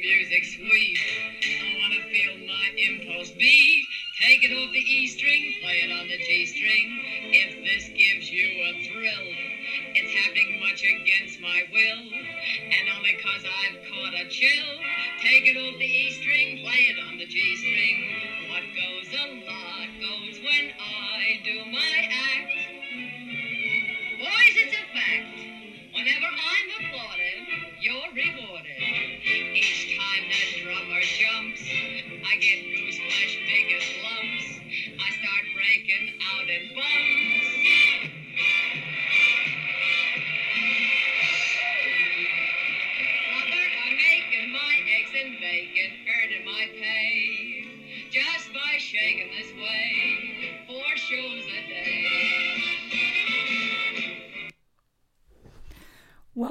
[0.00, 0.98] music sweet.
[1.42, 3.86] I wanna feel my impulse beat.
[4.20, 7.00] Take it off the E string, play it on the G string.
[7.32, 9.26] If this gives you a thrill,
[9.94, 12.02] it's happening much against my will.
[12.12, 14.70] And only cause I've caught a chill.
[15.22, 18.25] Take it off the E string, play it on the G string.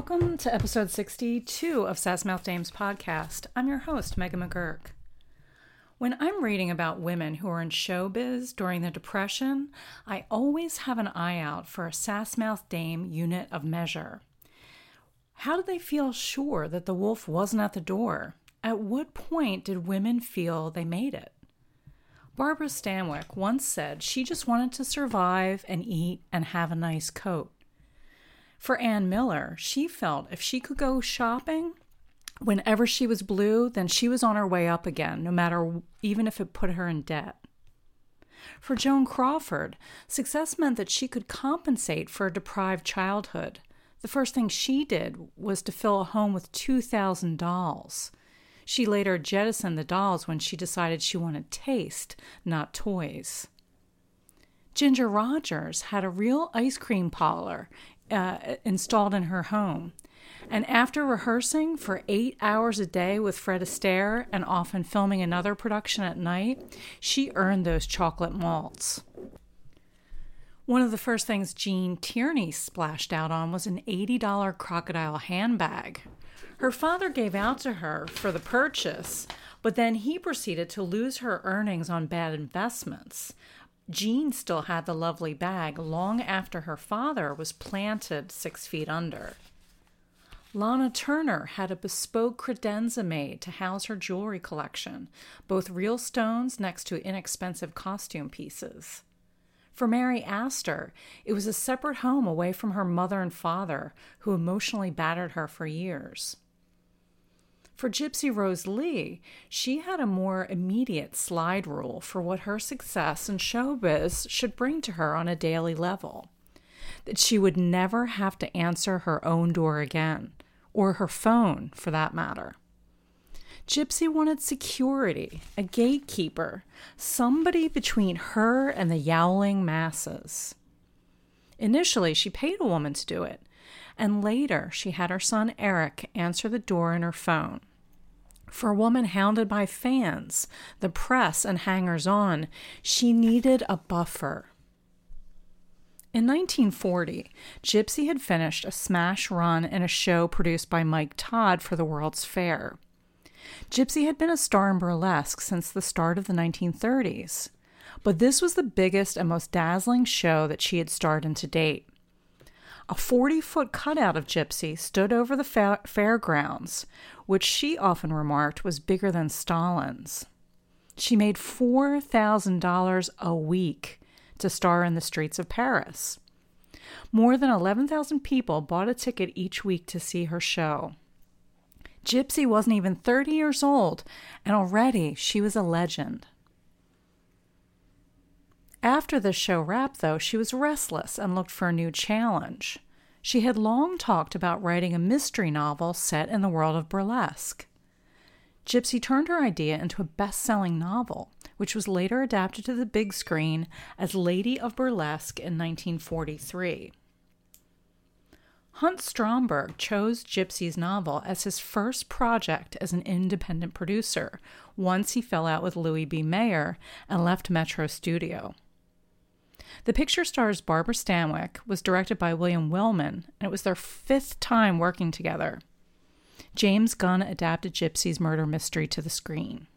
[0.08, 3.48] Welcome to episode 62 of Sassmouth Dames podcast.
[3.56, 4.92] I'm your host, Megan McGurk.
[5.98, 9.70] When I'm reading about women who are in showbiz during the Depression,
[10.06, 14.22] I always have an eye out for a Sassmouth Dame unit of measure.
[15.34, 18.36] How did they feel sure that the wolf wasn't at the door?
[18.64, 21.32] At what point did women feel they made it?
[22.36, 27.10] Barbara Stanwyck once said she just wanted to survive and eat and have a nice
[27.10, 27.55] coat.
[28.58, 31.74] For Ann Miller, she felt if she could go shopping
[32.40, 36.28] whenever she was blue, then she was on her way up again, no matter even
[36.28, 37.38] if it put her in debt.
[38.60, 43.60] For Joan Crawford, success meant that she could compensate for a deprived childhood.
[44.02, 48.12] The first thing she did was to fill a home with 2,000 dolls.
[48.66, 53.48] She later jettisoned the dolls when she decided she wanted taste, not toys.
[54.74, 57.70] Ginger Rogers had a real ice cream parlor
[58.12, 59.94] uh, installed in her home.
[60.50, 65.56] And after rehearsing for eight hours a day with Fred Astaire and often filming another
[65.56, 69.04] production at night, she earned those chocolate malts.
[70.66, 76.02] One of the first things Gene Tierney splashed out on was an $80 crocodile handbag.
[76.58, 79.28] Her father gave out to her for the purchase,
[79.62, 83.34] but then he proceeded to lose her earnings on bad investments.
[83.90, 89.38] Gene still had the lovely bag long after her father was planted six feet under.
[90.56, 95.10] Lana Turner had a bespoke credenza made to house her jewelry collection,
[95.48, 99.04] both real stones next to inexpensive costume pieces.
[99.74, 100.94] For Mary Astor,
[101.26, 105.48] it was a separate home away from her mother and father, who emotionally battered her
[105.48, 106.38] for years.
[107.76, 113.28] For Gypsy Rose Lee, she had a more immediate slide rule for what her success
[113.28, 116.30] in showbiz should bring to her on a daily level.
[117.04, 120.32] That she would never have to answer her own door again,
[120.74, 122.56] or her phone for that matter.
[123.68, 126.64] Gypsy wanted security, a gatekeeper,
[126.96, 130.56] somebody between her and the yowling masses.
[131.60, 133.42] Initially, she paid a woman to do it,
[133.98, 137.62] and later she had her son Eric answer the door in her phone.
[138.48, 140.48] For a woman hounded by fans,
[140.80, 142.48] the press, and hangers on,
[142.82, 144.52] she needed a buffer.
[146.14, 147.30] In 1940,
[147.62, 151.84] Gypsy had finished a smash run in a show produced by Mike Todd for the
[151.84, 152.78] World's Fair.
[153.70, 157.50] Gypsy had been a star in burlesque since the start of the 1930s,
[158.04, 161.48] but this was the biggest and most dazzling show that she had starred in to
[161.48, 161.90] date.
[162.88, 166.86] A 40 foot cutout of Gypsy stood over the fa- fairgrounds,
[167.26, 170.26] which she often remarked was bigger than Stalin's.
[170.96, 174.00] She made $4,000 a week
[174.38, 176.20] to star in the streets of Paris.
[177.12, 180.94] More than 11,000 people bought a ticket each week to see her show.
[182.06, 184.04] Gypsy wasn't even 30 years old,
[184.46, 186.28] and already she was a legend.
[188.86, 192.78] After the show wrapped, though, she was restless and looked for a new challenge.
[193.20, 197.66] She had long talked about writing a mystery novel set in the world of burlesque.
[198.64, 202.86] Gypsy turned her idea into a best selling novel, which was later adapted to the
[202.86, 203.68] big screen
[203.98, 206.92] as Lady of Burlesque in 1943.
[208.74, 214.40] Hunt Stromberg chose Gypsy's novel as his first project as an independent producer
[214.78, 216.22] once he fell out with Louis B.
[216.22, 216.78] Mayer
[217.10, 218.54] and left Metro Studio.
[219.86, 224.40] The picture stars Barbara Stanwyck, was directed by William Wellman, and it was their fifth
[224.40, 225.60] time working together.
[226.56, 229.68] James Gunn adapted Gypsy's murder mystery to the screen.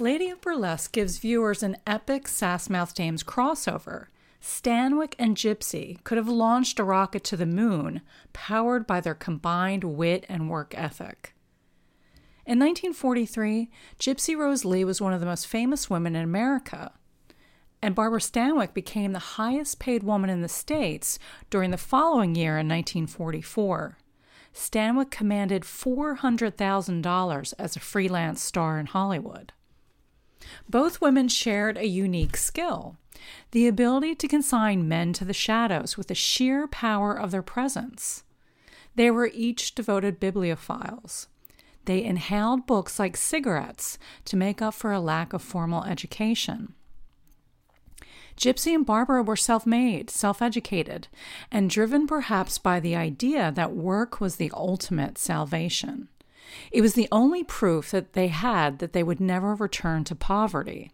[0.00, 4.06] Lady of Burlesque gives viewers an epic Sassmouth Dames crossover.
[4.40, 8.02] Stanwyck and Gypsy could have launched a rocket to the moon,
[8.32, 11.34] powered by their combined wit and work ethic.
[12.46, 13.68] In 1943,
[13.98, 16.92] Gypsy Rose Lee was one of the most famous women in America.
[17.80, 21.18] And Barbara Stanwyck became the highest paid woman in the States
[21.50, 23.98] during the following year in 1944.
[24.52, 29.52] Stanwyck commanded $400,000 as a freelance star in Hollywood.
[30.68, 32.96] Both women shared a unique skill
[33.50, 38.24] the ability to consign men to the shadows with the sheer power of their presence.
[38.94, 41.26] They were each devoted bibliophiles.
[41.84, 46.74] They inhaled books like cigarettes to make up for a lack of formal education.
[48.38, 51.08] Gypsy and Barbara were self made, self educated,
[51.50, 56.08] and driven perhaps by the idea that work was the ultimate salvation.
[56.70, 60.92] It was the only proof that they had that they would never return to poverty.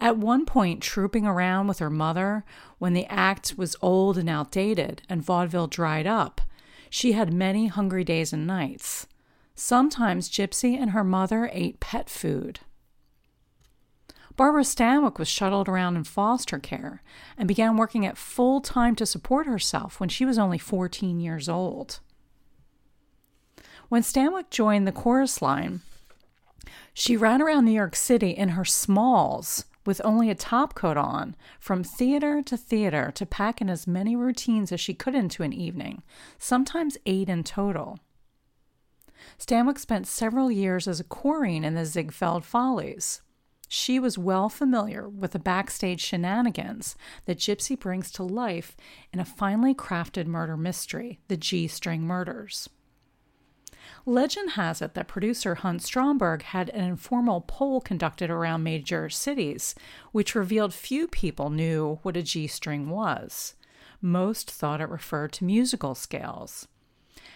[0.00, 2.44] At one point, trooping around with her mother,
[2.78, 6.40] when the act was old and outdated and vaudeville dried up,
[6.88, 9.08] she had many hungry days and nights.
[9.54, 12.60] Sometimes Gypsy and her mother ate pet food.
[14.38, 17.02] Barbara Stanwyck was shuttled around in foster care
[17.36, 21.48] and began working at full time to support herself when she was only 14 years
[21.48, 21.98] old.
[23.88, 25.80] When Stanwyck joined the chorus line,
[26.94, 31.34] she ran around New York City in her smalls with only a top coat on,
[31.58, 35.52] from theater to theater to pack in as many routines as she could into an
[35.52, 36.04] evening,
[36.38, 37.98] sometimes eight in total.
[39.36, 43.20] Stanwyck spent several years as a chorine in the Ziegfeld Follies.
[43.68, 48.74] She was well familiar with the backstage shenanigans that Gypsy brings to life
[49.12, 52.70] in a finely crafted murder mystery, The G String Murders.
[54.06, 59.74] Legend has it that producer Hunt Stromberg had an informal poll conducted around major cities,
[60.12, 63.54] which revealed few people knew what a G string was.
[64.00, 66.68] Most thought it referred to musical scales.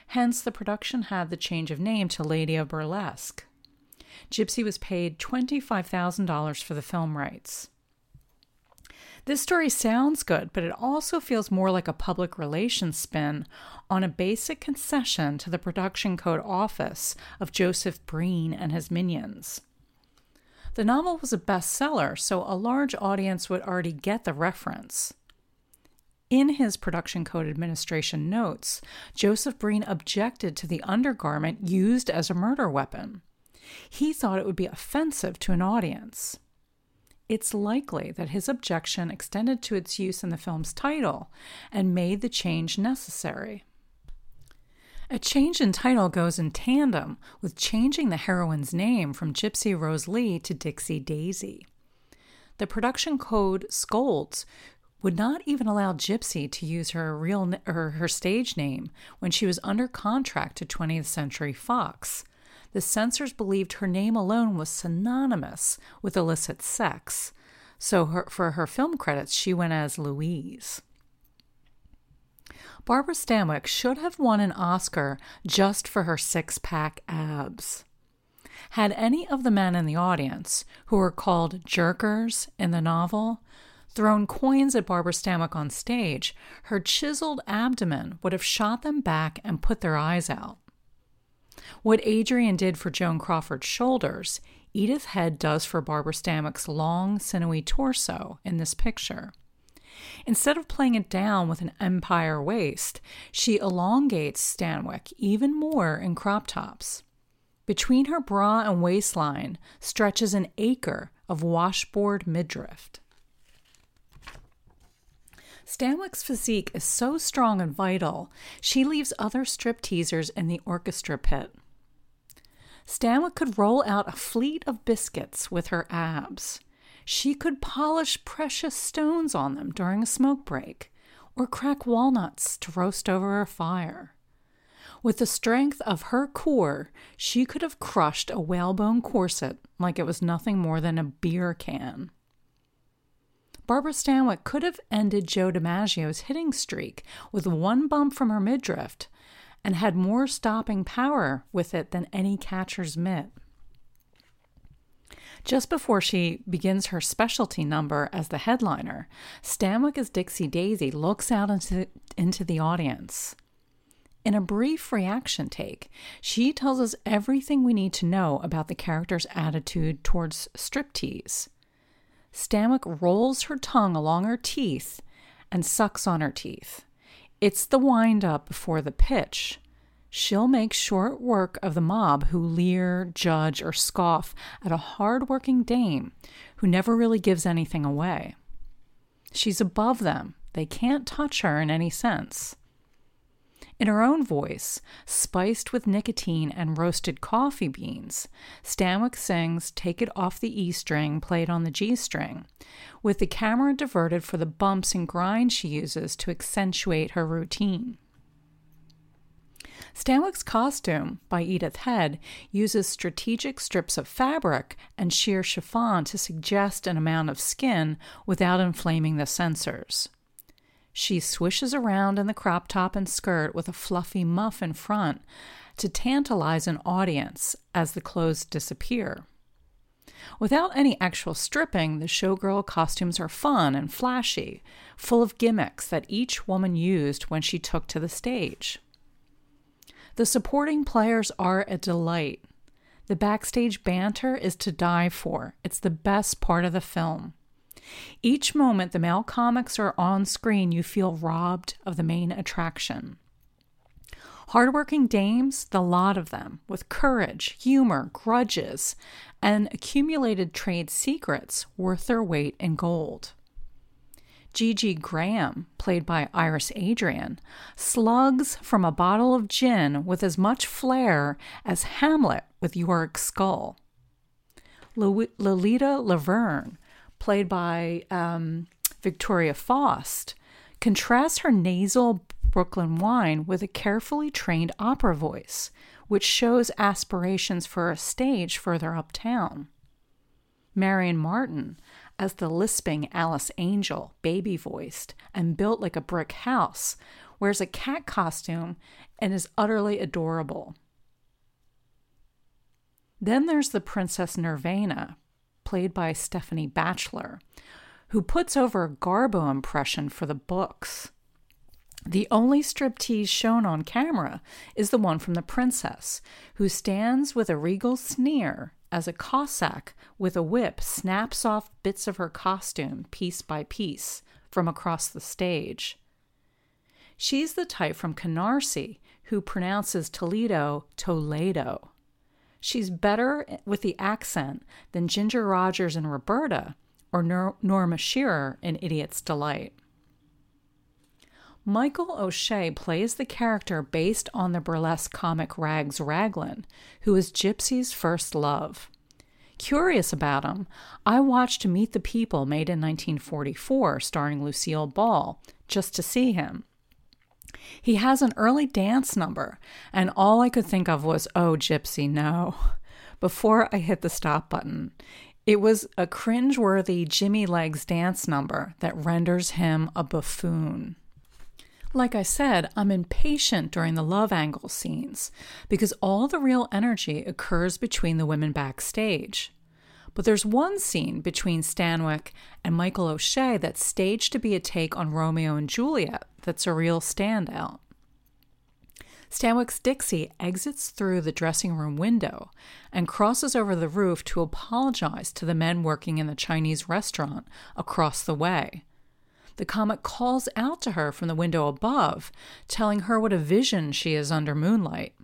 [0.08, 3.44] Hence, the production had the change of name to Lady of Burlesque.
[4.31, 7.69] Gypsy was paid $25,000 for the film rights.
[9.25, 13.47] This story sounds good, but it also feels more like a public relations spin
[13.88, 19.61] on a basic concession to the production code office of Joseph Breen and his minions.
[20.75, 25.14] The novel was a bestseller, so a large audience would already get the reference.
[26.29, 28.81] In his production code administration notes,
[29.14, 33.20] Joseph Breen objected to the undergarment used as a murder weapon.
[33.88, 36.38] He thought it would be offensive to an audience
[37.32, 41.31] it's likely that his objection extended to its use in the film's title
[41.73, 43.64] and made the change necessary.
[45.09, 50.06] A change in title goes in tandem with changing the heroine's name from Gypsy Rose
[50.06, 51.67] Lee to Dixie Daisy.
[52.59, 54.44] The production code scolds
[55.00, 59.47] would not even allow Gypsy to use her real or her stage name when she
[59.47, 62.25] was under contract to 20th Century Fox,
[62.72, 67.32] the censors believed her name alone was synonymous with illicit sex,
[67.78, 70.82] so her, for her film credits, she went as Louise.
[72.84, 77.84] Barbara Stanwyck should have won an Oscar just for her six pack abs.
[78.70, 83.40] Had any of the men in the audience, who were called jerkers in the novel,
[83.94, 86.34] thrown coins at Barbara Stanwyck on stage,
[86.64, 90.58] her chiseled abdomen would have shot them back and put their eyes out.
[91.82, 94.40] What Adrian did for Joan Crawford's shoulders,
[94.72, 99.32] Edith Head does for Barbara Stanwyck's long, sinewy torso in this picture.
[100.24, 103.00] Instead of playing it down with an empire waist,
[103.32, 107.02] she elongates Stanwyck even more in crop tops.
[107.66, 112.90] Between her bra and waistline stretches an acre of washboard midriff.
[115.66, 121.18] Stanwyck's physique is so strong and vital, she leaves other strip teasers in the orchestra
[121.18, 121.52] pit.
[122.86, 126.60] Stanwyck could roll out a fleet of biscuits with her abs.
[127.04, 130.92] She could polish precious stones on them during a smoke break,
[131.36, 134.14] or crack walnuts to roast over a fire.
[135.02, 140.06] With the strength of her core, she could have crushed a whalebone corset like it
[140.06, 142.10] was nothing more than a beer can.
[143.66, 148.98] Barbara Stanwyck could have ended Joe DiMaggio's hitting streak with one bump from her midriff
[149.64, 153.26] and had more stopping power with it than any catcher's mitt.
[155.45, 159.09] Just before she begins her specialty number as the headliner,
[159.42, 163.35] Stanwyck as Dixie Daisy looks out into, into the audience.
[164.25, 165.90] In a brief reaction take,
[166.21, 171.49] she tells us everything we need to know about the character's attitude towards striptease.
[172.33, 175.02] Stanwyck rolls her tongue along her teeth
[175.50, 176.85] and sucks on her teeth.
[177.42, 179.58] It's the wind up before the pitch.
[180.08, 184.32] She'll make short work of the mob who leer, judge, or scoff
[184.64, 186.12] at a hard working dame
[186.58, 188.37] who never really gives anything away.
[189.32, 192.54] She's above them, they can't touch her in any sense.
[193.78, 198.28] In her own voice, spiced with nicotine and roasted coffee beans,
[198.62, 202.47] Stanwyck sings Take It Off the E string played on the G string,
[203.02, 207.99] with the camera diverted for the bumps and grinds she uses to accentuate her routine.
[209.95, 212.19] Stanwyck's costume, by Edith Head,
[212.50, 218.61] uses strategic strips of fabric and sheer chiffon to suggest an amount of skin without
[218.61, 220.09] inflaming the censors.
[220.92, 225.22] She swishes around in the crop top and skirt with a fluffy muff in front
[225.78, 229.25] to tantalize an audience as the clothes disappear.
[230.38, 234.62] Without any actual stripping, the showgirl costumes are fun and flashy,
[234.96, 238.78] full of gimmicks that each woman used when she took to the stage.
[240.16, 242.44] The supporting players are a delight.
[243.06, 245.54] The backstage banter is to die for.
[245.64, 247.32] It's the best part of the film.
[248.22, 253.16] Each moment the male comics are on screen, you feel robbed of the main attraction.
[254.48, 258.96] Hardworking dames, the lot of them, with courage, humor, grudges,
[259.40, 263.32] and accumulated trade secrets worth their weight in gold.
[264.52, 267.38] Gigi Graham, played by Iris Adrian,
[267.74, 273.78] slugs from a bottle of gin with as much flair as Hamlet with Yorick's skull.
[274.94, 276.76] Lolita Laverne,
[277.23, 278.67] played by um,
[279.00, 280.35] Victoria Faust,
[280.81, 285.71] contrasts her nasal Brooklyn whine with a carefully trained opera voice,
[286.09, 289.69] which shows aspirations for a stage further uptown.
[290.75, 291.79] Marion Martin,
[292.19, 296.97] as the lisping Alice Angel, baby voiced and built like a brick house,
[297.38, 298.76] wears a cat costume
[299.21, 300.75] and is utterly adorable.
[303.21, 305.17] Then there's the Princess Nirvana,
[305.73, 307.41] played by Stephanie Batchelor,
[308.09, 311.12] who puts over a Garbo impression for the books.
[312.05, 314.43] The only striptease shown on camera
[314.76, 316.21] is the one from the princess,
[316.57, 322.07] who stands with a regal sneer as a Cossack with a whip snaps off bits
[322.07, 325.99] of her costume piece by piece from across the stage.
[327.17, 328.99] She's the type from Canarsie
[329.31, 331.93] who pronounces Toledo Toledo.
[332.64, 336.76] She's better with the accent than Ginger Rogers and Roberta
[337.12, 337.25] or
[337.61, 339.73] Norma Shearer in Idiot's Delight.
[341.64, 346.64] Michael O'Shea plays the character based on the burlesque comic Rags Raglan,
[347.00, 348.88] who is Gypsy's first love.
[349.59, 350.69] Curious about him,
[351.04, 356.62] I watched Meet the People made in 1944, starring Lucille Ball, just to see him.
[357.80, 359.59] He has an early dance number,
[359.92, 362.54] and all I could think of was, oh, Gypsy, no,
[363.21, 364.92] before I hit the stop button.
[365.44, 370.97] It was a cringe-worthy Jimmy Legs dance number that renders him a buffoon.
[371.94, 375.30] Like I said, I'm impatient during the love angle scenes
[375.68, 379.52] because all the real energy occurs between the women backstage.
[380.14, 382.33] But there's one scene between Stanwyck
[382.64, 386.73] and Michael O'Shea that's staged to be a take on Romeo and Juliet that's a
[386.73, 387.78] real standout.
[389.31, 392.50] Stanwyck's Dixie exits through the dressing room window
[392.92, 397.47] and crosses over the roof to apologize to the men working in the Chinese restaurant
[397.75, 398.85] across the way
[399.57, 402.33] the comet calls out to her from the window above,
[402.69, 405.14] telling her what a vision she is under moonlight.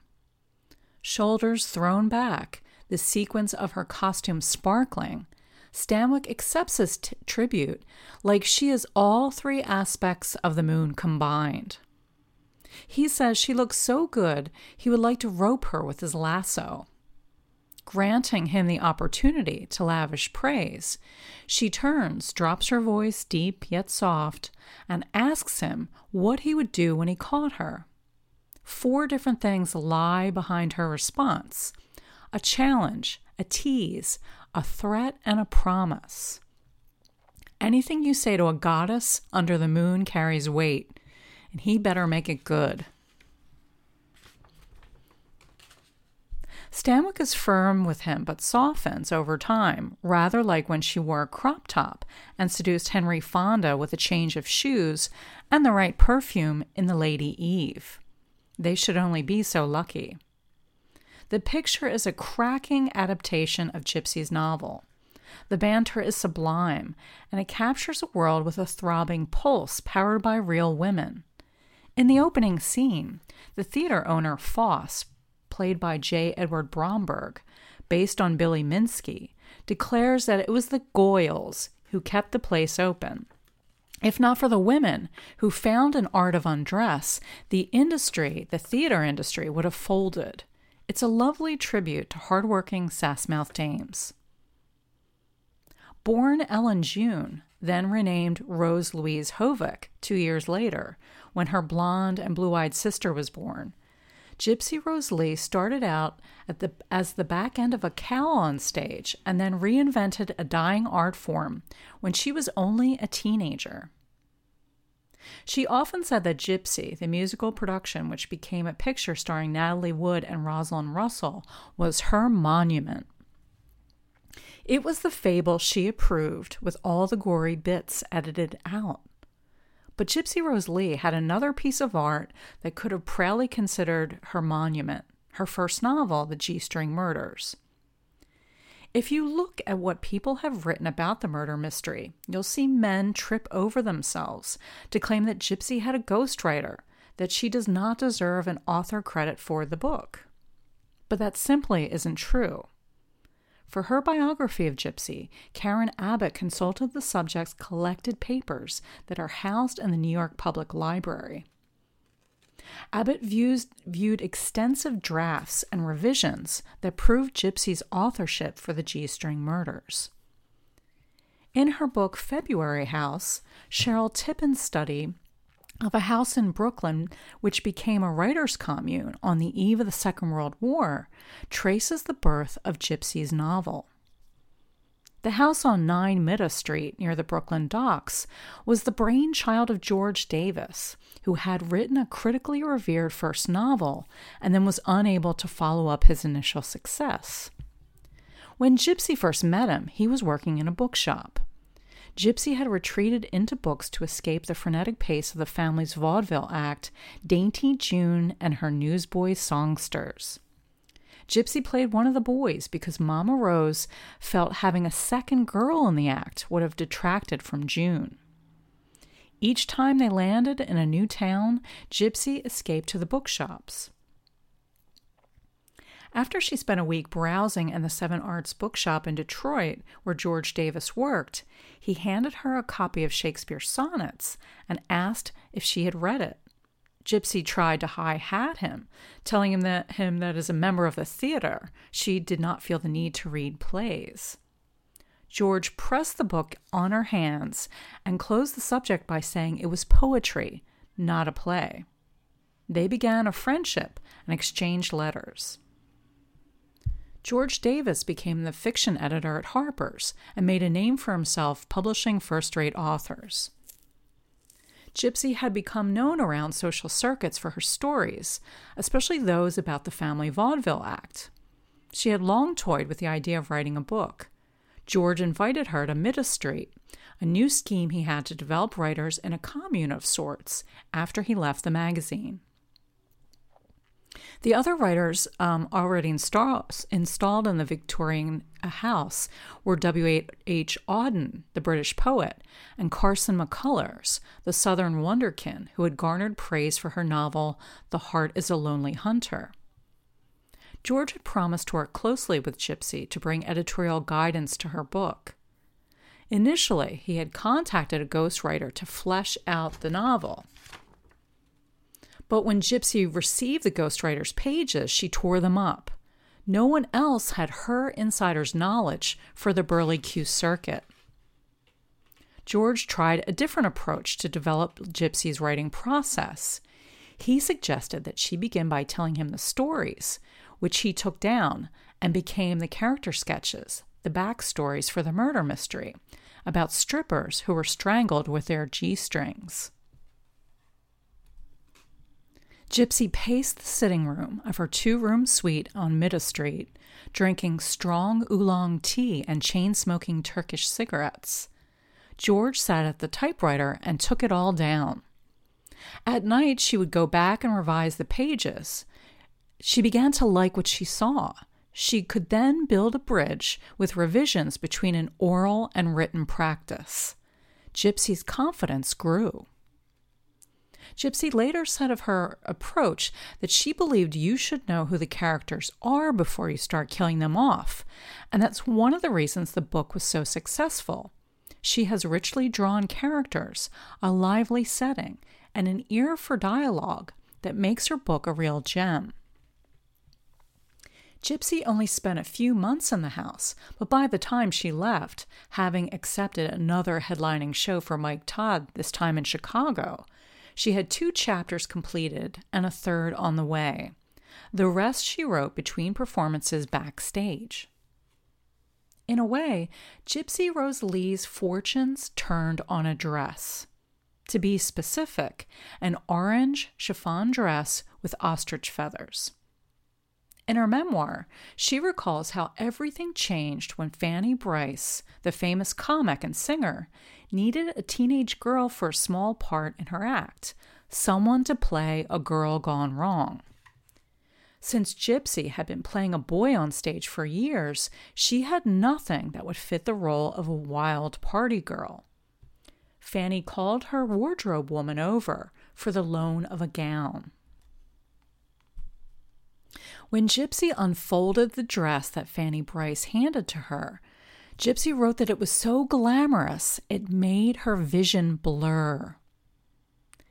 [1.00, 5.26] Shoulders thrown back, the sequence of her costume sparkling,
[5.72, 7.82] Stanwyck accepts his t- tribute
[8.22, 11.78] like she is all three aspects of the moon combined.
[12.86, 16.86] He says she looks so good he would like to rope her with his lasso
[17.88, 20.98] granting him the opportunity to lavish praise,
[21.46, 24.50] she turns, drops her voice deep yet soft,
[24.90, 27.86] and asks him what he would do when he caught her.
[28.62, 31.72] Four different things lie behind her response
[32.32, 34.18] a challenge, a tease,
[34.54, 36.40] a threat, and a promise.
[37.60, 41.00] Anything you say to a goddess under the moon carries weight,
[41.52, 42.84] and he better make it good.
[46.70, 51.26] Stanwyck is firm with him but softens over time, rather like when she wore a
[51.26, 52.04] crop top
[52.38, 55.10] and seduced Henry Fonda with a change of shoes
[55.50, 57.98] and the right perfume in The Lady Eve.
[58.58, 60.18] They should only be so lucky.
[61.30, 64.84] The picture is a cracking adaptation of Gypsy's novel.
[65.50, 66.94] The banter is sublime,
[67.30, 71.24] and it captures a world with a throbbing pulse powered by real women.
[71.96, 73.20] In the opening scene,
[73.56, 75.04] the theater owner Foss,
[75.50, 76.32] played by J.
[76.36, 77.42] Edward Bromberg,
[77.88, 79.30] based on Billy Minsky,
[79.66, 83.26] declares that it was the Goyles who kept the place open.
[84.02, 85.08] If not for the women
[85.38, 90.44] who found an art of undress, the industry, the theater industry, would have folded.
[90.88, 94.14] It's a lovely tribute to hardworking Sassmouth dames.
[96.02, 100.96] Born Ellen June, then renamed Rose Louise Hovick two years later,
[101.34, 103.74] when her blonde and blue eyed sister was born,
[104.38, 109.14] Gypsy Rose Lee started out the, as the back end of a cow on stage
[109.26, 111.62] and then reinvented a dying art form
[112.00, 113.90] when she was only a teenager.
[115.44, 120.24] She often said that Gypsy, the musical production which became a picture starring Natalie Wood
[120.24, 121.44] and Rosalind Russell,
[121.76, 123.06] was her monument.
[124.64, 129.00] It was the fable she approved, with all the gory bits edited out.
[129.96, 132.32] But Gypsy Rose Lee had another piece of art
[132.62, 137.56] that could have proudly considered her monument, her first novel, The G String Murders.
[138.94, 143.12] If you look at what people have written about the murder mystery, you'll see men
[143.12, 144.58] trip over themselves
[144.90, 146.78] to claim that Gypsy had a ghostwriter,
[147.18, 150.26] that she does not deserve an author credit for the book.
[151.08, 152.68] But that simply isn't true.
[153.66, 159.78] For her biography of Gypsy, Karen Abbott consulted the subject's collected papers that are housed
[159.78, 161.44] in the New York Public Library.
[162.92, 169.40] Abbott views, viewed extensive drafts and revisions that proved Gypsy's authorship for the G string
[169.40, 170.10] murders.
[171.54, 175.14] In her book February House, Sherill Tippins' study
[175.80, 177.08] of a house in Brooklyn,
[177.40, 181.08] which became a writer's commune on the eve of the Second World War,
[181.50, 183.86] traces the birth of Gypsy's novel.
[185.28, 188.26] The house on 9 Middagh Street near the Brooklyn docks
[188.64, 194.08] was the brainchild of George Davis, who had written a critically revered first novel
[194.40, 197.50] and then was unable to follow up his initial success.
[198.56, 201.40] When Gypsy first met him, he was working in a bookshop.
[202.16, 206.90] Gypsy had retreated into books to escape the frenetic pace of the family's vaudeville act,
[207.26, 210.40] Dainty June and her newsboy songsters.
[211.28, 213.86] Gypsy played one of the boys because Mama Rose
[214.18, 218.16] felt having a second girl in the act would have detracted from June.
[219.40, 221.60] Each time they landed in a new town,
[221.90, 223.90] Gypsy escaped to the bookshops.
[226.14, 230.54] After she spent a week browsing in the Seven Arts bookshop in Detroit, where George
[230.54, 231.44] Davis worked,
[231.78, 234.38] he handed her a copy of Shakespeare's sonnets
[234.68, 236.38] and asked if she had read it.
[237.08, 238.86] Gypsy tried to high hat him,
[239.24, 242.78] telling him that, him that as a member of the theater, she did not feel
[242.78, 244.36] the need to read plays.
[245.30, 247.70] George pressed the book on her hands
[248.04, 250.62] and closed the subject by saying it was poetry,
[250.98, 251.86] not a play.
[252.68, 255.58] They began a friendship and exchanged letters.
[257.22, 262.20] George Davis became the fiction editor at Harper's and made a name for himself publishing
[262.20, 263.50] first rate authors.
[264.98, 268.40] Gypsy had become known around social circuits for her stories,
[268.76, 271.30] especially those about the Family Vaudeville Act.
[271.92, 274.28] She had long toyed with the idea of writing a book.
[274.86, 276.72] George invited her to Middagh Street,
[277.20, 281.34] a new scheme he had to develop writers in a commune of sorts after he
[281.36, 282.40] left the magazine.
[284.42, 289.28] The other writers um, already install, installed in the Victorian house
[289.64, 290.78] were W.H.
[290.88, 292.42] Auden, the British poet,
[292.76, 298.32] and Carson McCullers, the Southern wonderkin, who had garnered praise for her novel The Heart
[298.34, 299.52] is a Lonely Hunter.
[300.84, 305.34] George had promised to work closely with Gypsy to bring editorial guidance to her book.
[306.30, 310.44] Initially, he had contacted a ghostwriter to flesh out the novel.
[312.28, 315.90] But when Gypsy received the ghostwriter's pages, she tore them up.
[316.46, 320.84] No one else had her insider's knowledge for the Burley Q circuit.
[322.46, 326.62] George tried a different approach to develop Gypsy's writing process.
[327.18, 330.18] He suggested that she begin by telling him the stories,
[330.58, 331.68] which he took down
[332.00, 335.94] and became the character sketches, the backstories for the murder mystery,
[336.46, 339.70] about strippers who were strangled with their G strings.
[342.70, 346.76] Gypsy paced the sitting room of her two room suite on Middagh Street,
[347.12, 351.48] drinking strong oolong tea and chain smoking Turkish cigarettes.
[352.18, 355.02] George sat at the typewriter and took it all down.
[356.06, 358.84] At night, she would go back and revise the pages.
[359.60, 361.32] She began to like what she saw.
[361.72, 367.14] She could then build a bridge with revisions between an oral and written practice.
[367.72, 369.46] Gypsy's confidence grew.
[370.98, 375.70] Gypsy later said of her approach that she believed you should know who the characters
[375.80, 377.84] are before you start killing them off,
[378.32, 381.12] and that's one of the reasons the book was so successful.
[381.62, 383.70] She has richly drawn characters,
[384.02, 385.18] a lively setting,
[385.54, 389.12] and an ear for dialogue that makes her book a real gem.
[391.22, 395.26] Gypsy only spent a few months in the house, but by the time she left,
[395.50, 400.04] having accepted another headlining show for Mike Todd, this time in Chicago,
[400.58, 403.92] she had two chapters completed and a third on the way.
[404.52, 407.70] The rest she wrote between performances backstage.
[409.06, 409.70] In a way,
[410.04, 413.68] Gypsy Rose Lee's fortunes turned on a dress.
[414.30, 415.46] To be specific,
[415.80, 419.30] an orange chiffon dress with ostrich feathers.
[420.48, 426.34] In her memoir, she recalls how everything changed when Fanny Brice, the famous comic and
[426.34, 426.88] singer,
[427.30, 430.54] needed a teenage girl for a small part in her act,
[430.88, 433.42] someone to play a girl gone wrong.
[434.58, 439.44] Since Gypsy had been playing a boy on stage for years, she had nothing that
[439.44, 442.06] would fit the role of a wild party girl.
[442.98, 447.32] Fanny called her wardrobe woman over for the loan of a gown.
[450.10, 454.00] When Gypsy unfolded the dress that Fanny Brice handed to her,
[454.56, 459.16] Gypsy wrote that it was so glamorous it made her vision blur.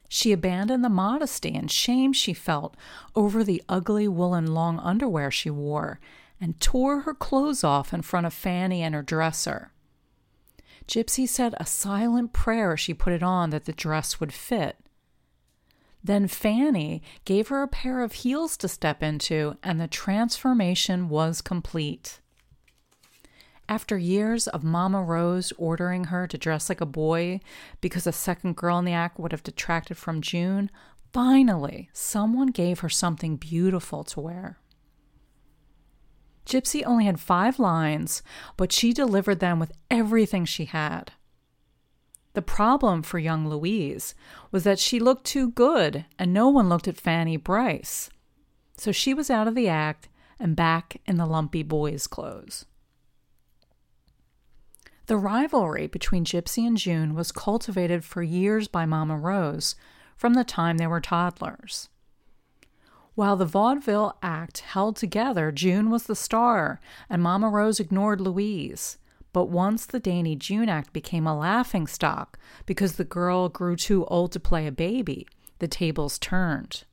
[0.09, 2.75] She abandoned the modesty and shame she felt
[3.15, 5.99] over the ugly woolen long underwear she wore
[6.39, 9.71] and tore her clothes off in front of Fanny and her dresser.
[10.87, 14.77] Gypsy said a silent prayer as she put it on that the dress would fit.
[16.07, 21.41] Then Fanny gave her a pair of heels to step into, and the transformation was
[21.41, 22.21] complete.
[23.67, 27.41] After years of Mama Rose ordering her to dress like a boy
[27.81, 30.71] because a second girl in the act would have detracted from June,
[31.11, 34.59] finally someone gave her something beautiful to wear.
[36.45, 38.23] Gypsy only had five lines,
[38.55, 41.11] but she delivered them with everything she had.
[42.37, 44.13] The problem for young Louise
[44.51, 48.11] was that she looked too good and no one looked at Fanny Brice.
[48.77, 50.07] So she was out of the act
[50.39, 52.65] and back in the lumpy boys' clothes.
[55.07, 59.73] The rivalry between Gypsy and June was cultivated for years by Mama Rose
[60.15, 61.89] from the time they were toddlers.
[63.15, 68.99] While the vaudeville act held together, June was the star, and Mama Rose ignored Louise.
[69.37, 74.03] But once the Dainty June Act became a laughing stock because the girl grew too
[74.05, 75.27] old to play a baby,
[75.59, 76.85] the tables turned.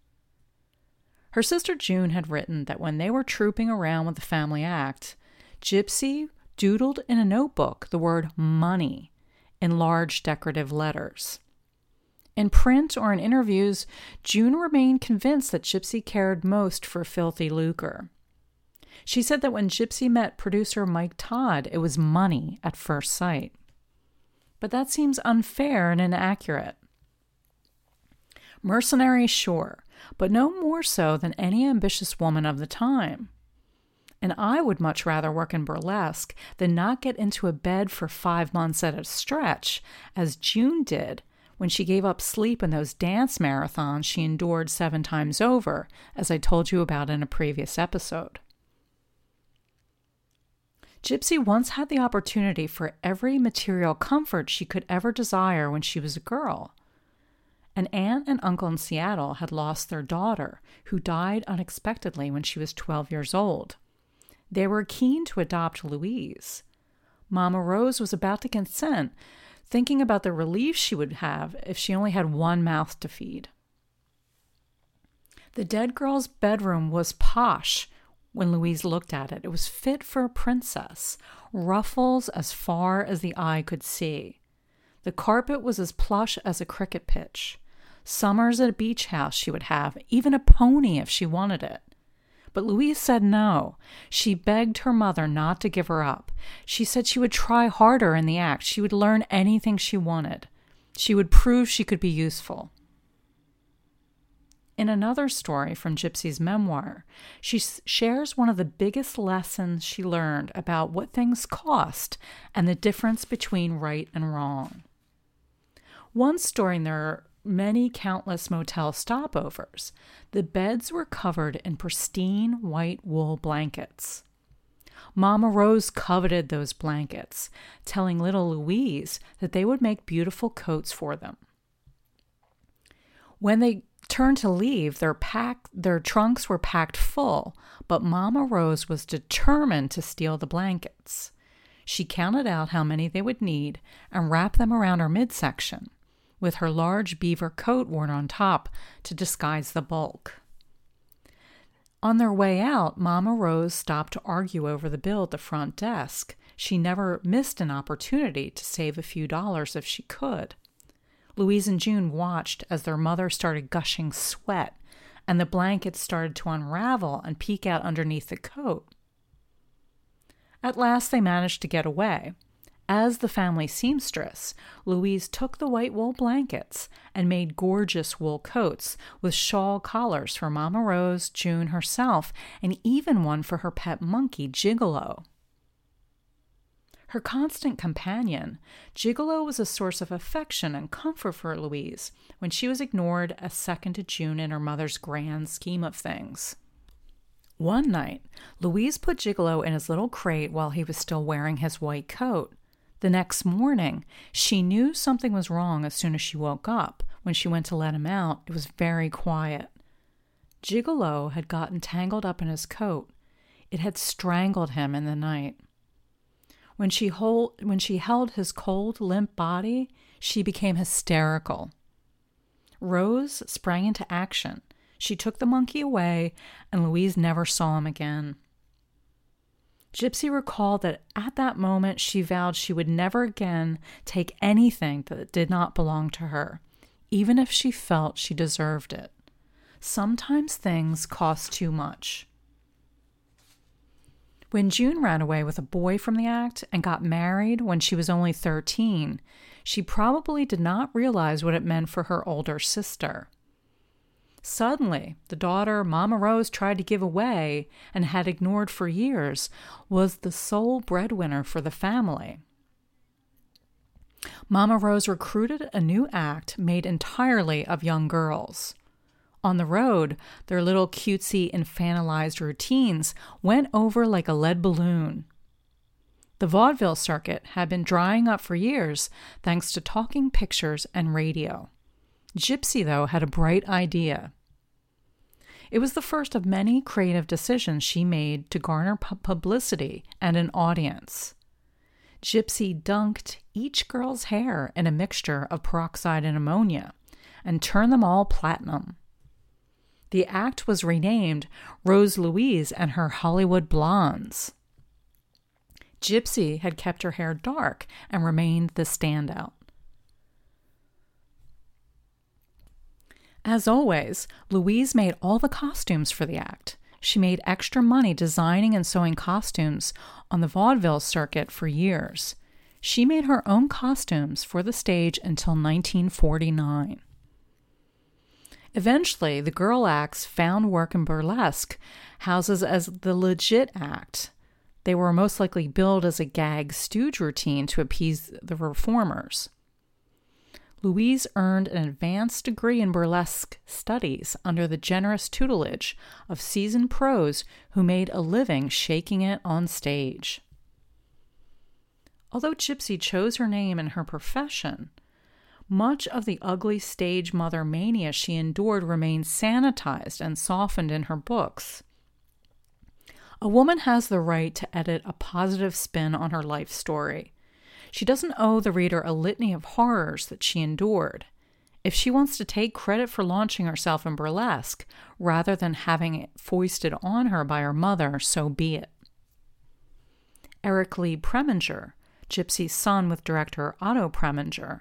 [1.31, 5.17] Her sister June had written that when they were trooping around with the family act,
[5.63, 6.29] Gypsy
[6.59, 9.11] doodled in a notebook the word money
[9.63, 11.41] in large decorative letters.
[12.37, 13.87] In print or in interviews,
[14.23, 18.11] June remained convinced that Gypsy cared most for filthy lucre.
[19.05, 23.53] She said that when Gypsy met producer Mike Todd, it was money at first sight.
[24.61, 26.77] But that seems unfair and inaccurate.
[28.63, 29.85] Mercenary, sure,
[30.17, 33.29] but no more so than any ambitious woman of the time.
[34.23, 38.09] And I would much rather work in burlesque than not get into a bed for
[38.09, 39.83] five months at a stretch,
[40.17, 41.23] as June did
[41.59, 46.31] when she gave up sleep in those dance marathons she endured seven times over, as
[46.31, 48.41] I told you about in a previous episode.
[51.05, 56.01] Gypsy once had the opportunity for every material comfort she could ever desire when she
[56.01, 56.75] was a girl.
[57.77, 62.59] An aunt and uncle in Seattle had lost their daughter, who died unexpectedly when she
[62.59, 63.77] was 12 years old.
[64.51, 66.63] They were keen to adopt Louise.
[67.29, 69.13] Mama Rose was about to consent,
[69.69, 73.51] thinking about the relief she would have if she only had one mouth to feed.
[75.53, 77.91] The dead girl's bedroom was posh
[78.35, 79.41] when Louise looked at it.
[79.45, 81.17] It was fit for a princess,
[81.53, 84.41] ruffles as far as the eye could see.
[85.05, 87.59] The carpet was as plush as a cricket pitch.
[88.05, 91.81] Summers at a beach house she would have, even a pony if she wanted it.
[92.53, 93.77] But Louise said no.
[94.11, 96.31] She begged her mother not to give her up.
[96.65, 98.63] She said she would try harder in the act.
[98.63, 100.49] She would learn anything she wanted.
[100.97, 102.71] She would prove she could be useful.
[104.77, 107.05] In another story from Gypsy's memoir,
[107.41, 112.19] she shares one of the biggest lessons she learned about what things cost
[112.55, 114.83] and the difference between right and wrong.
[116.13, 119.93] Once during their many countless motel stopovers,
[120.33, 124.25] the beds were covered in pristine white wool blankets.
[125.15, 127.49] Mama Rose coveted those blankets,
[127.85, 131.37] telling little Louise that they would make beautiful coats for them.
[133.39, 137.57] When they turned to leave, their pack their trunks were packed full,
[137.89, 141.31] but Mama Rose was determined to steal the blankets.
[141.85, 145.89] She counted out how many they would need and wrapped them around her midsection,
[146.41, 148.69] with her large beaver coat worn on top
[149.05, 150.41] to disguise the bulk.
[152.03, 155.77] On their way out, Mama Rose stopped to argue over the bill at the front
[155.77, 156.37] desk.
[156.57, 160.55] She never missed an opportunity to save a few dollars if she could.
[161.37, 164.77] Louise and June watched as their mother started gushing sweat
[165.27, 168.87] and the blankets started to unravel and peek out underneath the coat.
[170.63, 172.33] At last they managed to get away.
[172.87, 178.99] As the family seamstress, Louise took the white wool blankets and made gorgeous wool coats
[179.23, 184.49] with shawl collars for Mama Rose, June herself, and even one for her pet monkey,
[184.49, 185.25] Gigolo.
[187.15, 188.59] Her constant companion,
[188.97, 193.49] Gigolo was a source of affection and comfort for Louise when she was ignored a
[193.49, 196.57] second to June in her mother's grand scheme of things.
[197.57, 198.23] One night,
[198.61, 202.53] Louise put Gigolo in his little crate while he was still wearing his white coat.
[202.99, 207.05] The next morning, she knew something was wrong as soon as she woke up.
[207.23, 209.69] When she went to let him out, it was very quiet.
[210.65, 213.09] Gigolo had gotten tangled up in his coat.
[213.71, 215.61] It had strangled him in the night.
[216.77, 221.71] When she, hold, when she held his cold, limp body, she became hysterical.
[222.81, 224.63] Rose sprang into action.
[224.99, 226.35] She took the monkey away,
[226.73, 228.37] and Louise never saw him again.
[229.93, 235.31] Gypsy recalled that at that moment she vowed she would never again take anything that
[235.31, 236.61] did not belong to her,
[237.13, 239.13] even if she felt she deserved it.
[239.79, 242.27] Sometimes things cost too much.
[244.55, 247.97] When June ran away with a boy from the act and got married when she
[247.97, 249.21] was only 13,
[249.65, 253.29] she probably did not realize what it meant for her older sister.
[254.43, 259.51] Suddenly, the daughter Mama Rose tried to give away and had ignored for years
[259.89, 262.39] was the sole breadwinner for the family.
[264.49, 268.77] Mama Rose recruited a new act made entirely of young girls.
[269.45, 275.27] On the road, their little cutesy infantilized routines went over like a lead balloon.
[276.39, 279.11] The vaudeville circuit had been drying up for years
[279.43, 281.69] thanks to talking pictures and radio.
[282.39, 284.33] Gypsy, though, had a bright idea.
[285.71, 290.51] It was the first of many creative decisions she made to garner publicity and an
[290.55, 291.35] audience.
[292.23, 296.95] Gypsy dunked each girl's hair in a mixture of peroxide and ammonia
[297.45, 298.97] and turned them all platinum.
[300.15, 301.49] The act was renamed
[301.85, 304.53] Rose Louise and her Hollywood Blondes.
[306.01, 309.51] Gypsy had kept her hair dark and remained the standout.
[313.45, 316.77] As always, Louise made all the costumes for the act.
[317.01, 319.93] She made extra money designing and sewing costumes
[320.31, 322.37] on the vaudeville circuit for years.
[322.81, 327.01] She made her own costumes for the stage until 1949.
[328.75, 331.79] Eventually, the girl acts found work in burlesque
[332.21, 334.31] houses as the legit act.
[334.83, 339.49] They were most likely billed as a gag stooge routine to appease the reformers.
[340.83, 345.97] Louise earned an advanced degree in burlesque studies under the generous tutelage
[346.29, 350.43] of seasoned pros who made a living shaking it on stage.
[352.31, 354.91] Although Gypsy chose her name and her profession,
[355.69, 361.17] much of the ugly stage mother mania she endured remains sanitized and softened in her
[361.17, 361.83] books.
[363.41, 367.33] A woman has the right to edit a positive spin on her life story.
[367.91, 371.27] She doesn't owe the reader a litany of horrors that she endured.
[371.85, 374.87] If she wants to take credit for launching herself in burlesque
[375.19, 378.89] rather than having it foisted on her by her mother, so be it.
[380.65, 381.93] Eric Lee Preminger,
[382.31, 384.81] Gypsy's son with director Otto Preminger,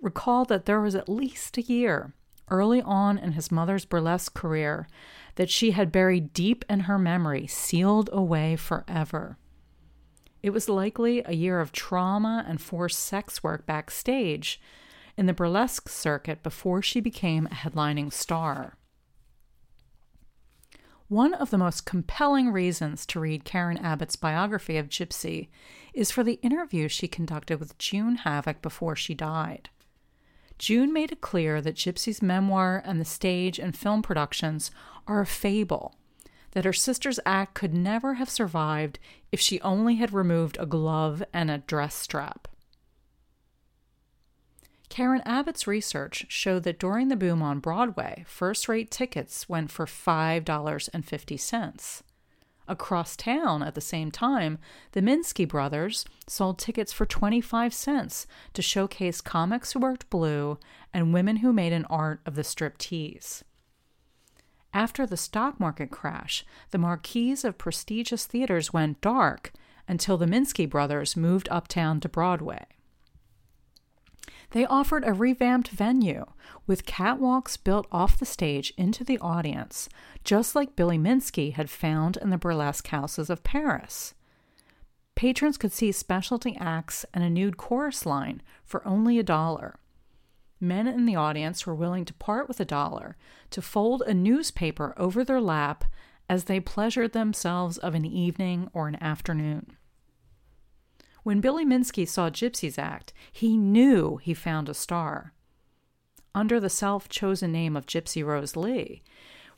[0.00, 2.14] recalled that there was at least a year
[2.50, 4.88] early on in his mother's burlesque career
[5.36, 9.38] that she had buried deep in her memory, sealed away forever.
[10.42, 14.60] It was likely a year of trauma and forced sex work backstage
[15.16, 18.76] in the burlesque circuit before she became a headlining star.
[21.08, 25.48] One of the most compelling reasons to read Karen Abbott's biography of Gypsy
[25.92, 29.70] is for the interview she conducted with June Havoc before she died.
[30.60, 34.70] June made it clear that Gypsy's memoir and the stage and film productions
[35.06, 35.94] are a fable,
[36.50, 38.98] that her sister's act could never have survived
[39.32, 42.46] if she only had removed a glove and a dress strap.
[44.90, 49.86] Karen Abbott's research showed that during the boom on Broadway, first rate tickets went for
[49.86, 52.02] $5.50.
[52.70, 54.60] Across town at the same time,
[54.92, 60.56] the Minsky brothers sold tickets for 25 cents to showcase comics who worked blue
[60.94, 63.42] and women who made an art of the striptease.
[64.72, 69.52] After the stock market crash, the marquees of prestigious theaters went dark
[69.88, 72.66] until the Minsky brothers moved uptown to Broadway.
[74.50, 76.26] They offered a revamped venue
[76.66, 79.88] with catwalks built off the stage into the audience,
[80.24, 84.14] just like Billy Minsky had found in the burlesque houses of Paris.
[85.14, 89.78] Patrons could see specialty acts and a nude chorus line for only a dollar.
[90.60, 93.16] Men in the audience were willing to part with a dollar
[93.50, 95.84] to fold a newspaper over their lap
[96.28, 99.76] as they pleasured themselves of an evening or an afternoon.
[101.22, 105.32] When Billy Minsky saw Gypsy's act, he knew he found a star.
[106.34, 109.02] Under the self chosen name of Gypsy Rose Lee,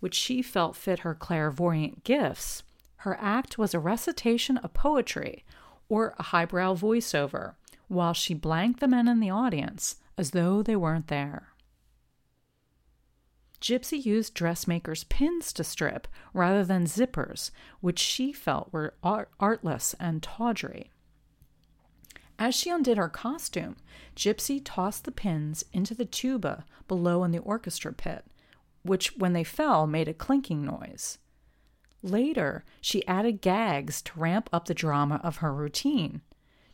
[0.01, 2.63] which she felt fit her clairvoyant gifts,
[2.97, 5.45] her act was a recitation of poetry
[5.89, 7.55] or a highbrow voiceover,
[7.89, 11.49] while she blanked the men in the audience as though they weren't there.
[13.61, 19.95] Gypsy used dressmakers' pins to strip rather than zippers, which she felt were art- artless
[20.01, 20.92] and tawdry.
[22.43, 23.77] As she undid her costume,
[24.17, 28.27] Gypsy tossed the pins into the tuba below in the orchestra pit,
[28.83, 31.19] which, when they fell, made a clinking noise.
[32.03, 36.21] Later, she added gags to ramp up the drama of her routine.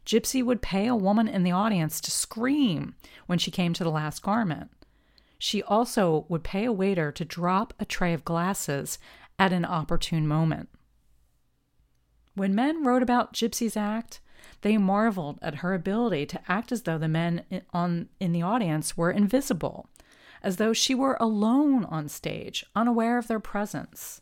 [0.07, 2.95] Gypsy would pay a woman in the audience to scream
[3.27, 4.71] when she came to the last garment.
[5.39, 8.99] She also would pay a waiter to drop a tray of glasses
[9.39, 10.71] at an opportune moment.
[12.35, 14.21] When men wrote about Gypsy's act,
[14.63, 18.97] they marveled at her ability to act as though the men on, in the audience
[18.97, 19.89] were invisible,
[20.43, 24.21] as though she were alone on stage, unaware of their presence.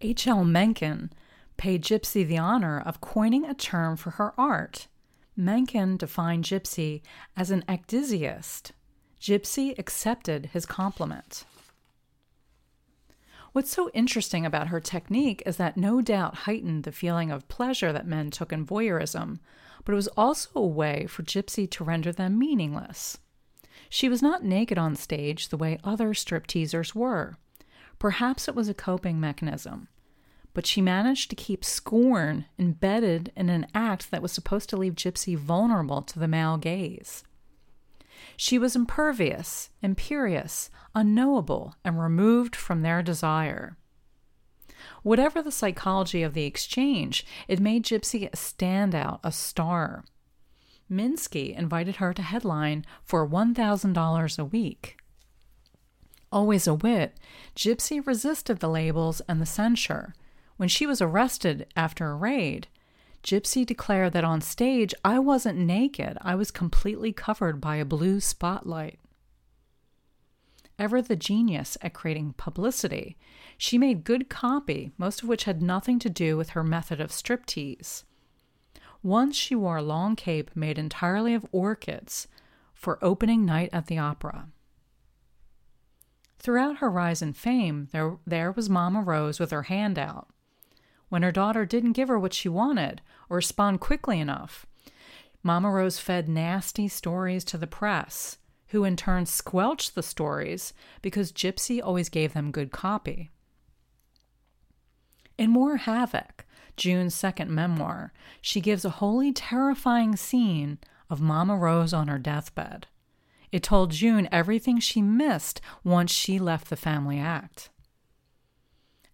[0.00, 0.44] H.L.
[0.44, 1.12] Mencken
[1.56, 4.88] paid Gypsy the honor of coining a term for her art.
[5.36, 7.02] Mencken defined Gypsy
[7.36, 8.72] as an ecdysiast.
[9.20, 11.44] Gypsy accepted his compliment.
[13.52, 17.92] What's so interesting about her technique is that no doubt heightened the feeling of pleasure
[17.92, 19.40] that men took in voyeurism,
[19.84, 23.18] but it was also a way for Gypsy to render them meaningless.
[23.88, 27.38] She was not naked on stage the way other stripteasers were.
[27.98, 29.88] Perhaps it was a coping mechanism,
[30.54, 34.94] but she managed to keep scorn embedded in an act that was supposed to leave
[34.94, 37.24] Gypsy vulnerable to the male gaze.
[38.42, 43.76] She was impervious, imperious, unknowable, and removed from their desire.
[45.02, 50.06] Whatever the psychology of the exchange, it made Gypsy a standout, a star.
[50.90, 54.96] Minsky invited her to headline for $1,000 a week.
[56.32, 57.18] Always a wit,
[57.54, 60.14] Gypsy resisted the labels and the censure.
[60.56, 62.68] When she was arrested after a raid,
[63.22, 68.20] Gypsy declared that on stage I wasn't naked, I was completely covered by a blue
[68.20, 68.98] spotlight.
[70.78, 73.18] Ever the genius at creating publicity,
[73.58, 77.10] she made good copy, most of which had nothing to do with her method of
[77.10, 78.04] striptease.
[79.02, 82.26] Once she wore a long cape made entirely of orchids
[82.72, 84.48] for opening night at the opera.
[86.38, 90.28] Throughout her rise in fame, there, there was Mama Rose with her hand out
[91.10, 94.64] when her daughter didn't give her what she wanted or respond quickly enough.
[95.42, 101.32] Mama Rose fed nasty stories to the press, who in turn squelched the stories because
[101.32, 103.30] Gypsy always gave them good copy.
[105.36, 106.46] In More Havoc,
[106.76, 112.86] June's second memoir, she gives a wholly terrifying scene of Mama Rose on her deathbed.
[113.50, 117.70] It told June everything she missed once she left the family act.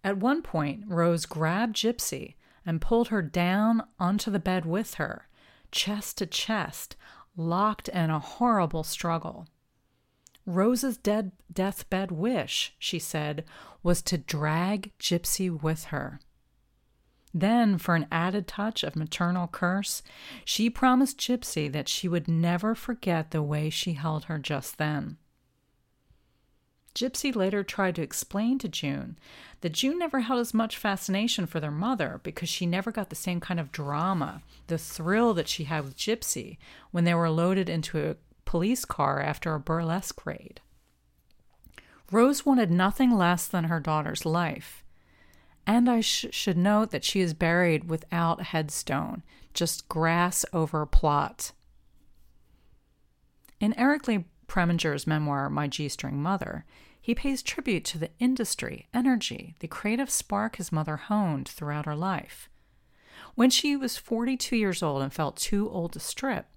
[0.03, 5.27] At one point, Rose grabbed Gypsy and pulled her down onto the bed with her,
[5.71, 6.95] chest to chest,
[7.35, 9.47] locked in a horrible struggle.
[10.45, 13.43] Rose's dead deathbed wish, she said,
[13.83, 16.19] was to drag Gypsy with her.
[17.33, 20.01] Then, for an added touch of maternal curse,
[20.45, 25.17] she promised Gypsy that she would never forget the way she held her just then.
[26.97, 29.19] Gypsy later tried to explain to June
[29.61, 33.15] that June never held as much fascination for their mother because she never got the
[33.15, 36.57] same kind of drama, the thrill that she had with Gypsy
[36.89, 40.59] when they were loaded into a police car after a burlesque raid.
[42.11, 44.83] Rose wanted nothing less than her daughter's life.
[45.67, 49.21] And I sh- should note that she is buried without headstone,
[49.53, 51.51] just grass over plot.
[53.59, 56.65] In Erik Lee Preminger's memoir, My G String Mother,
[57.07, 61.95] he pays tribute to the industry, energy, the creative spark his mother honed throughout her
[61.95, 62.49] life.
[63.33, 66.47] When she was 42 years old and felt too old to strip,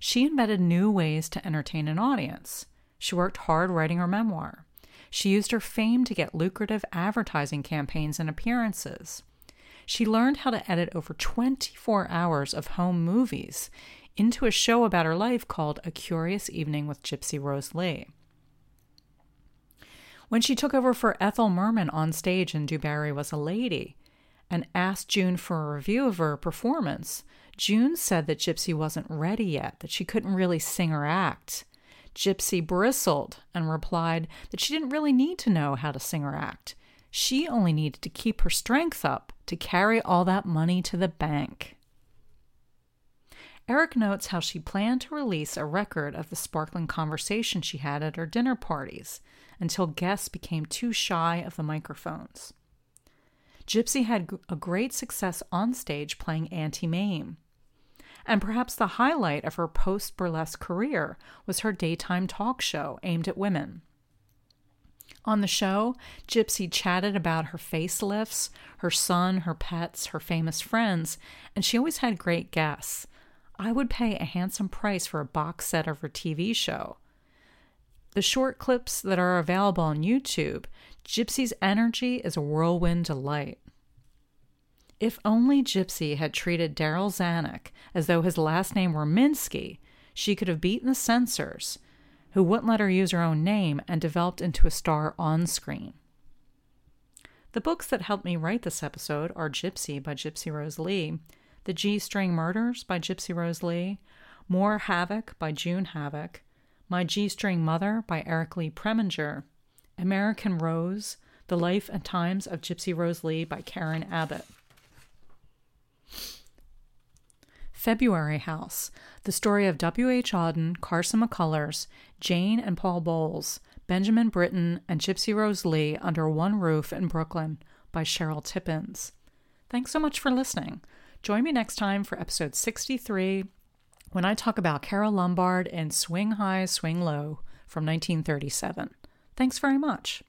[0.00, 2.64] she invented new ways to entertain an audience.
[2.98, 4.64] She worked hard writing her memoir.
[5.10, 9.22] She used her fame to get lucrative advertising campaigns and appearances.
[9.84, 13.68] She learned how to edit over 24 hours of home movies
[14.16, 18.06] into a show about her life called A Curious Evening with Gypsy Rose Lee.
[20.28, 23.96] When she took over for Ethel Merman on stage in Du Barry Was a Lady
[24.50, 27.24] and asked June for a review of her performance,
[27.56, 31.64] June said that Gypsy wasn't ready yet, that she couldn't really sing or act.
[32.14, 36.36] Gypsy bristled and replied that she didn't really need to know how to sing or
[36.36, 36.74] act.
[37.10, 41.08] She only needed to keep her strength up to carry all that money to the
[41.08, 41.76] bank.
[43.66, 48.02] Erik notes how she planned to release a record of the sparkling conversation she had
[48.02, 49.20] at her dinner parties
[49.60, 52.52] until guests became too shy of the microphones.
[53.66, 57.36] Gypsy had a great success on stage playing Auntie Mame.
[58.24, 63.28] And perhaps the highlight of her post burlesque career was her daytime talk show aimed
[63.28, 63.82] at women.
[65.24, 65.94] On the show,
[66.26, 71.18] Gypsy chatted about her facelifts, her son, her pets, her famous friends,
[71.54, 73.06] and she always had great guests.
[73.58, 76.96] I would pay a handsome price for a box set of her TV show.
[78.12, 80.64] The short clips that are available on YouTube,
[81.04, 83.58] Gypsy's energy is a whirlwind delight.
[85.00, 89.78] If only Gypsy had treated Darryl Zanuck as though his last name were Minsky,
[90.12, 91.78] she could have beaten the censors,
[92.32, 95.94] who wouldn't let her use her own name and developed into a star on screen.
[97.52, 101.18] The books that helped me write this episode are Gypsy by Gypsy Rose Lee,
[101.64, 104.00] The G String Murders by Gypsy Rose Lee,
[104.48, 106.42] More Havoc by June Havoc,
[106.88, 109.44] My G String Mother by Erik Lee Preminger,
[109.98, 111.18] American Rose,
[111.48, 114.46] The Life and Times of Gypsy Rose Lee by Karen Abbott.
[117.72, 118.90] February House,
[119.22, 120.32] the story of W.H.
[120.32, 121.86] Auden, Carson McCullers,
[122.20, 127.58] Jane and Paul Bowles, Benjamin Britten, and Gypsy Rose Lee under one roof in Brooklyn
[127.92, 129.12] by Sherill Tippins.
[129.70, 130.80] Thanks so much for listening.
[131.22, 133.44] Join me next time for episode 63
[134.10, 138.90] when I talk about Carole Lombard in Swing High, Swing Low from 1937.
[139.36, 140.22] Thanks very much.